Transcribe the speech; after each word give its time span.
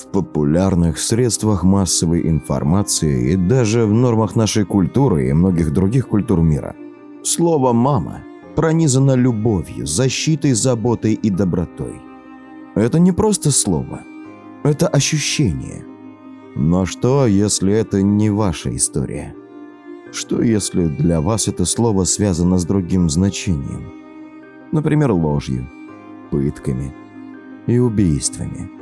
В 0.00 0.06
популярных 0.06 0.98
средствах 0.98 1.62
массовой 1.62 2.26
информации 2.26 3.32
и 3.32 3.36
даже 3.36 3.84
в 3.84 3.92
нормах 3.92 4.34
нашей 4.34 4.64
культуры 4.64 5.28
и 5.28 5.32
многих 5.34 5.72
других 5.74 6.08
культур 6.08 6.40
мира 6.40 6.74
слово 7.22 7.74
«мама» 7.74 8.22
пронизано 8.56 9.14
любовью, 9.14 9.86
защитой, 9.86 10.54
заботой 10.54 11.12
и 11.12 11.28
добротой. 11.28 12.00
Это 12.74 12.98
не 12.98 13.12
просто 13.12 13.50
слово, 13.50 14.00
это 14.64 14.88
ощущение. 14.88 15.84
Но 16.56 16.86
что, 16.86 17.26
если 17.26 17.74
это 17.74 18.00
не 18.00 18.30
ваша 18.30 18.74
история? 18.74 19.34
Что, 20.12 20.40
если 20.40 20.86
для 20.86 21.20
вас 21.20 21.46
это 21.46 21.66
слово 21.66 22.04
связано 22.04 22.56
с 22.56 22.64
другим 22.64 23.10
значением? 23.10 23.92
Например, 24.72 25.12
ложью, 25.12 25.68
пытками 26.30 26.94
и 27.66 27.78
убийствами. 27.78 28.79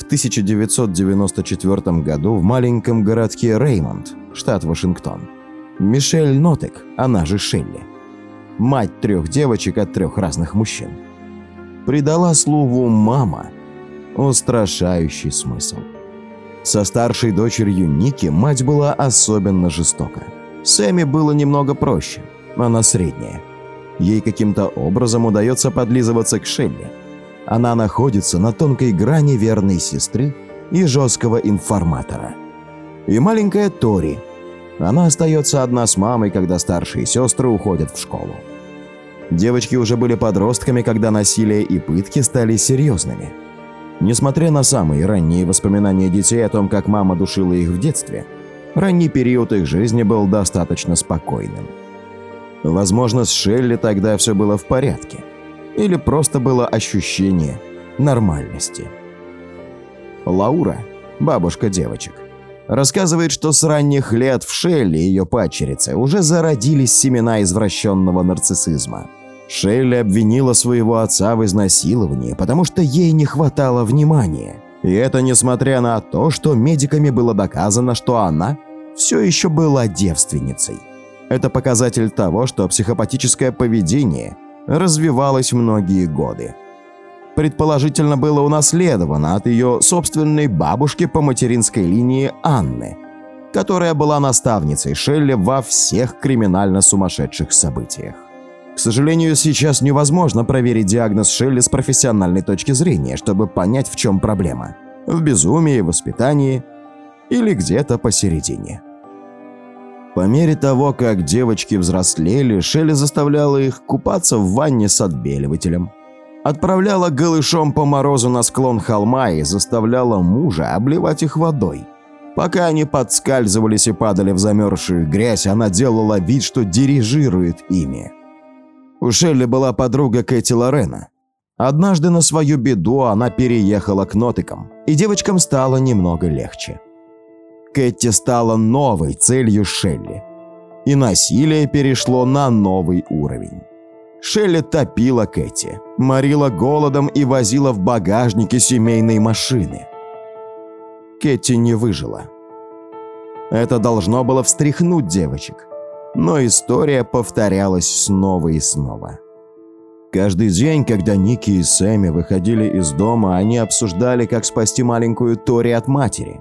В 0.00 0.02
1994 0.02 1.98
году 1.98 2.34
в 2.34 2.42
маленьком 2.42 3.04
городке 3.04 3.58
Реймонд, 3.58 4.14
штат 4.32 4.64
Вашингтон, 4.64 5.28
Мишель 5.78 6.38
Нотек, 6.38 6.82
она 6.96 7.26
же 7.26 7.36
Шелли, 7.36 7.82
мать 8.56 8.98
трех 9.02 9.28
девочек 9.28 9.76
от 9.76 9.92
трех 9.92 10.16
разных 10.16 10.54
мужчин, 10.54 10.88
придала 11.84 12.32
слову 12.32 12.88
«мама» 12.88 13.50
устрашающий 14.16 15.30
смысл. 15.30 15.76
Со 16.62 16.84
старшей 16.84 17.30
дочерью 17.30 17.86
Ники 17.86 18.28
мать 18.28 18.64
была 18.64 18.94
особенно 18.94 19.68
жестока. 19.68 20.24
Сэмми 20.64 21.04
было 21.04 21.32
немного 21.32 21.74
проще, 21.74 22.22
она 22.56 22.82
средняя. 22.82 23.42
Ей 23.98 24.22
каким-то 24.22 24.66
образом 24.66 25.26
удается 25.26 25.70
подлизываться 25.70 26.40
к 26.40 26.46
Шелли. 26.46 26.90
Она 27.50 27.74
находится 27.74 28.38
на 28.38 28.52
тонкой 28.52 28.92
грани 28.92 29.32
верной 29.32 29.80
сестры 29.80 30.32
и 30.70 30.84
жесткого 30.84 31.36
информатора. 31.36 32.36
И 33.08 33.18
маленькая 33.18 33.70
Тори. 33.70 34.20
Она 34.78 35.06
остается 35.06 35.64
одна 35.64 35.84
с 35.88 35.96
мамой, 35.96 36.30
когда 36.30 36.60
старшие 36.60 37.06
сестры 37.06 37.48
уходят 37.48 37.90
в 37.90 38.00
школу. 38.00 38.36
Девочки 39.32 39.74
уже 39.74 39.96
были 39.96 40.14
подростками, 40.14 40.82
когда 40.82 41.10
насилие 41.10 41.64
и 41.64 41.80
пытки 41.80 42.20
стали 42.20 42.54
серьезными. 42.56 43.32
Несмотря 43.98 44.52
на 44.52 44.62
самые 44.62 45.04
ранние 45.04 45.44
воспоминания 45.44 46.08
детей 46.08 46.46
о 46.46 46.48
том, 46.48 46.68
как 46.68 46.86
мама 46.86 47.16
душила 47.16 47.52
их 47.52 47.70
в 47.70 47.80
детстве, 47.80 48.26
ранний 48.76 49.08
период 49.08 49.52
их 49.52 49.66
жизни 49.66 50.04
был 50.04 50.28
достаточно 50.28 50.94
спокойным. 50.94 51.66
Возможно, 52.62 53.24
с 53.24 53.32
Шелли 53.32 53.74
тогда 53.74 54.16
все 54.18 54.36
было 54.36 54.56
в 54.56 54.66
порядке. 54.66 55.24
Или 55.76 55.96
просто 55.96 56.40
было 56.40 56.66
ощущение 56.66 57.60
нормальности. 57.98 58.88
Лаура, 60.24 60.78
бабушка 61.18 61.68
девочек, 61.68 62.14
рассказывает, 62.68 63.32
что 63.32 63.52
с 63.52 63.62
ранних 63.64 64.12
лет 64.12 64.44
в 64.44 64.52
Шелли 64.52 64.98
ее 64.98 65.26
падчерице 65.26 65.96
уже 65.96 66.22
зародились 66.22 66.92
семена 66.92 67.42
извращенного 67.42 68.22
нарциссизма– 68.22 69.08
Шелли 69.50 69.96
обвинила 69.96 70.52
своего 70.52 70.98
отца 70.98 71.34
в 71.34 71.44
изнасиловании, 71.44 72.34
потому 72.34 72.64
что 72.64 72.82
ей 72.82 73.10
не 73.10 73.24
хватало 73.24 73.84
внимания. 73.84 74.62
И 74.84 74.92
это 74.92 75.22
несмотря 75.22 75.80
на 75.80 76.00
то, 76.00 76.30
что 76.30 76.54
медиками 76.54 77.10
было 77.10 77.34
доказано, 77.34 77.96
что 77.96 78.18
она 78.18 78.58
все 78.94 79.18
еще 79.18 79.48
была 79.48 79.88
девственницей. 79.88 80.78
Это 81.28 81.50
показатель 81.50 82.10
того, 82.10 82.46
что 82.46 82.68
психопатическое 82.68 83.50
поведение 83.50 84.36
развивалось 84.70 85.52
многие 85.52 86.06
годы. 86.06 86.54
Предположительно, 87.34 88.16
было 88.16 88.40
унаследовано 88.40 89.34
от 89.34 89.46
ее 89.46 89.80
собственной 89.82 90.46
бабушки 90.46 91.06
по 91.06 91.20
материнской 91.20 91.84
линии 91.84 92.32
Анны, 92.42 92.96
которая 93.52 93.94
была 93.94 94.20
наставницей 94.20 94.94
Шелли 94.94 95.32
во 95.32 95.60
всех 95.62 96.18
криминально 96.20 96.80
сумасшедших 96.80 97.52
событиях. 97.52 98.14
К 98.76 98.78
сожалению, 98.78 99.34
сейчас 99.36 99.82
невозможно 99.82 100.44
проверить 100.44 100.86
диагноз 100.86 101.28
Шелли 101.30 101.60
с 101.60 101.68
профессиональной 101.68 102.42
точки 102.42 102.72
зрения, 102.72 103.16
чтобы 103.16 103.46
понять, 103.46 103.88
в 103.88 103.96
чем 103.96 104.20
проблема. 104.20 104.76
В 105.06 105.20
безумии, 105.20 105.80
воспитании 105.80 106.62
или 107.28 107.54
где-то 107.54 107.98
посередине. 107.98 108.82
По 110.14 110.26
мере 110.26 110.56
того, 110.56 110.92
как 110.92 111.24
девочки 111.24 111.76
взрослели, 111.76 112.60
Шелли 112.60 112.92
заставляла 112.92 113.58
их 113.58 113.82
купаться 113.86 114.38
в 114.38 114.52
ванне 114.52 114.88
с 114.88 115.00
отбеливателем. 115.00 115.92
Отправляла 116.42 117.10
голышом 117.10 117.72
по 117.72 117.84
морозу 117.84 118.28
на 118.28 118.42
склон 118.42 118.80
холма 118.80 119.30
и 119.30 119.42
заставляла 119.42 120.20
мужа 120.20 120.74
обливать 120.74 121.22
их 121.22 121.36
водой. 121.36 121.86
Пока 122.34 122.66
они 122.66 122.84
подскальзывались 122.84 123.86
и 123.86 123.92
падали 123.92 124.32
в 124.32 124.38
замерзшую 124.38 125.08
грязь, 125.08 125.46
она 125.46 125.68
делала 125.68 126.18
вид, 126.18 126.42
что 126.42 126.64
дирижирует 126.64 127.70
ими. 127.70 128.12
У 129.00 129.12
Шелли 129.12 129.44
была 129.44 129.72
подруга 129.72 130.22
Кэти 130.22 130.52
Лорена. 130.52 131.08
Однажды 131.56 132.10
на 132.10 132.22
свою 132.22 132.56
беду 132.56 133.02
она 133.02 133.30
переехала 133.30 134.06
к 134.06 134.14
Нотикам, 134.14 134.70
и 134.86 134.94
девочкам 134.94 135.38
стало 135.38 135.76
немного 135.76 136.26
легче. 136.26 136.80
Кэти 137.72 138.10
стала 138.10 138.56
новой 138.56 139.12
целью 139.14 139.64
Шелли. 139.64 140.22
И 140.86 140.94
насилие 140.94 141.66
перешло 141.66 142.24
на 142.24 142.50
новый 142.50 143.04
уровень. 143.10 143.62
Шелли 144.20 144.60
топила 144.60 145.24
Кэти, 145.24 145.80
морила 145.98 146.48
голодом 146.48 147.06
и 147.06 147.24
возила 147.24 147.72
в 147.72 147.78
багажнике 147.78 148.58
семейной 148.58 149.18
машины. 149.18 149.86
Кэти 151.22 151.52
не 151.52 151.74
выжила. 151.74 152.24
Это 153.50 153.78
должно 153.78 154.24
было 154.24 154.42
встряхнуть 154.42 155.06
девочек, 155.06 155.66
но 156.14 156.44
история 156.44 157.04
повторялась 157.04 157.88
снова 157.88 158.48
и 158.48 158.60
снова. 158.60 159.20
Каждый 160.12 160.48
день, 160.48 160.84
когда 160.84 161.14
Ники 161.14 161.52
и 161.52 161.62
Сэмми 161.62 162.08
выходили 162.08 162.78
из 162.78 162.90
дома, 162.92 163.36
они 163.36 163.58
обсуждали, 163.58 164.26
как 164.26 164.44
спасти 164.44 164.82
маленькую 164.82 165.36
Тори 165.36 165.70
от 165.70 165.86
матери. 165.86 166.40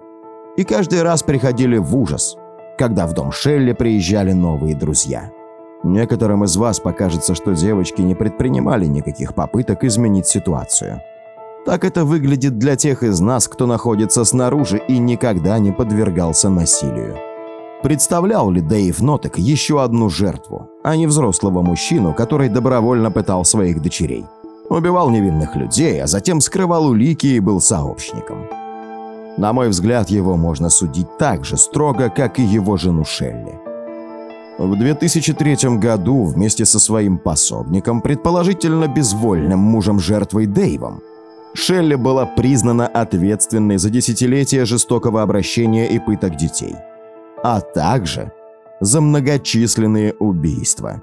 И 0.60 0.66
каждый 0.66 1.04
раз 1.04 1.24
приходили 1.24 1.78
в 1.78 1.96
ужас, 1.96 2.36
когда 2.78 3.08
в 3.08 3.14
дом 3.14 3.32
Шелли 3.32 3.72
приезжали 3.72 4.34
новые 4.34 4.76
друзья. 4.76 5.32
Некоторым 5.86 6.44
из 6.44 6.58
вас 6.58 6.82
покажется, 6.82 7.34
что 7.34 7.54
девочки 7.54 8.02
не 8.02 8.14
предпринимали 8.14 8.86
никаких 8.86 9.36
попыток 9.36 9.86
изменить 9.86 10.28
ситуацию. 10.28 11.02
Так 11.66 11.86
это 11.86 12.04
выглядит 12.04 12.58
для 12.58 12.76
тех 12.76 13.04
из 13.04 13.22
нас, 13.22 13.48
кто 13.48 13.68
находится 13.68 14.26
снаружи 14.26 14.82
и 14.86 14.98
никогда 14.98 15.60
не 15.60 15.72
подвергался 15.72 16.50
насилию. 16.50 17.16
Представлял 17.82 18.52
ли 18.52 18.60
Дэйв 18.60 19.00
Нотек 19.02 19.38
еще 19.38 19.82
одну 19.82 20.10
жертву, 20.10 20.68
а 20.84 20.98
не 20.98 21.08
взрослого 21.08 21.62
мужчину, 21.62 22.14
который 22.14 22.50
добровольно 22.50 23.12
пытал 23.12 23.46
своих 23.46 23.82
дочерей? 23.82 24.26
Убивал 24.70 25.10
невинных 25.10 25.56
людей, 25.56 26.04
а 26.04 26.08
затем 26.08 26.42
скрывал 26.42 26.88
улики 26.88 27.28
и 27.28 27.40
был 27.40 27.62
сообщником. 27.62 28.59
На 29.40 29.54
мой 29.54 29.70
взгляд, 29.70 30.10
его 30.10 30.38
можно 30.38 30.70
судить 30.70 31.18
так 31.18 31.46
же 31.46 31.58
строго, 31.58 32.10
как 32.10 32.40
и 32.40 32.44
его 32.44 32.78
жену 32.78 33.06
Шелли. 33.06 33.60
В 34.60 34.78
2003 34.78 35.78
году 35.78 36.26
вместе 36.26 36.66
со 36.66 36.80
своим 36.80 37.18
пособником, 37.18 38.02
предположительно 38.02 38.88
безвольным 38.88 39.60
мужем 39.60 40.00
жертвой 40.00 40.46
Дэйвом, 40.46 41.02
Шелли 41.54 41.96
была 41.96 42.26
признана 42.26 42.86
ответственной 42.86 43.78
за 43.78 43.90
десятилетия 43.90 44.66
жестокого 44.66 45.22
обращения 45.24 45.88
и 45.88 46.00
пыток 46.00 46.36
детей– 46.36 46.76
а 47.44 47.62
также 47.62 48.32
за 48.80 49.02
многочисленные 49.02 50.14
убийства. 50.20 51.02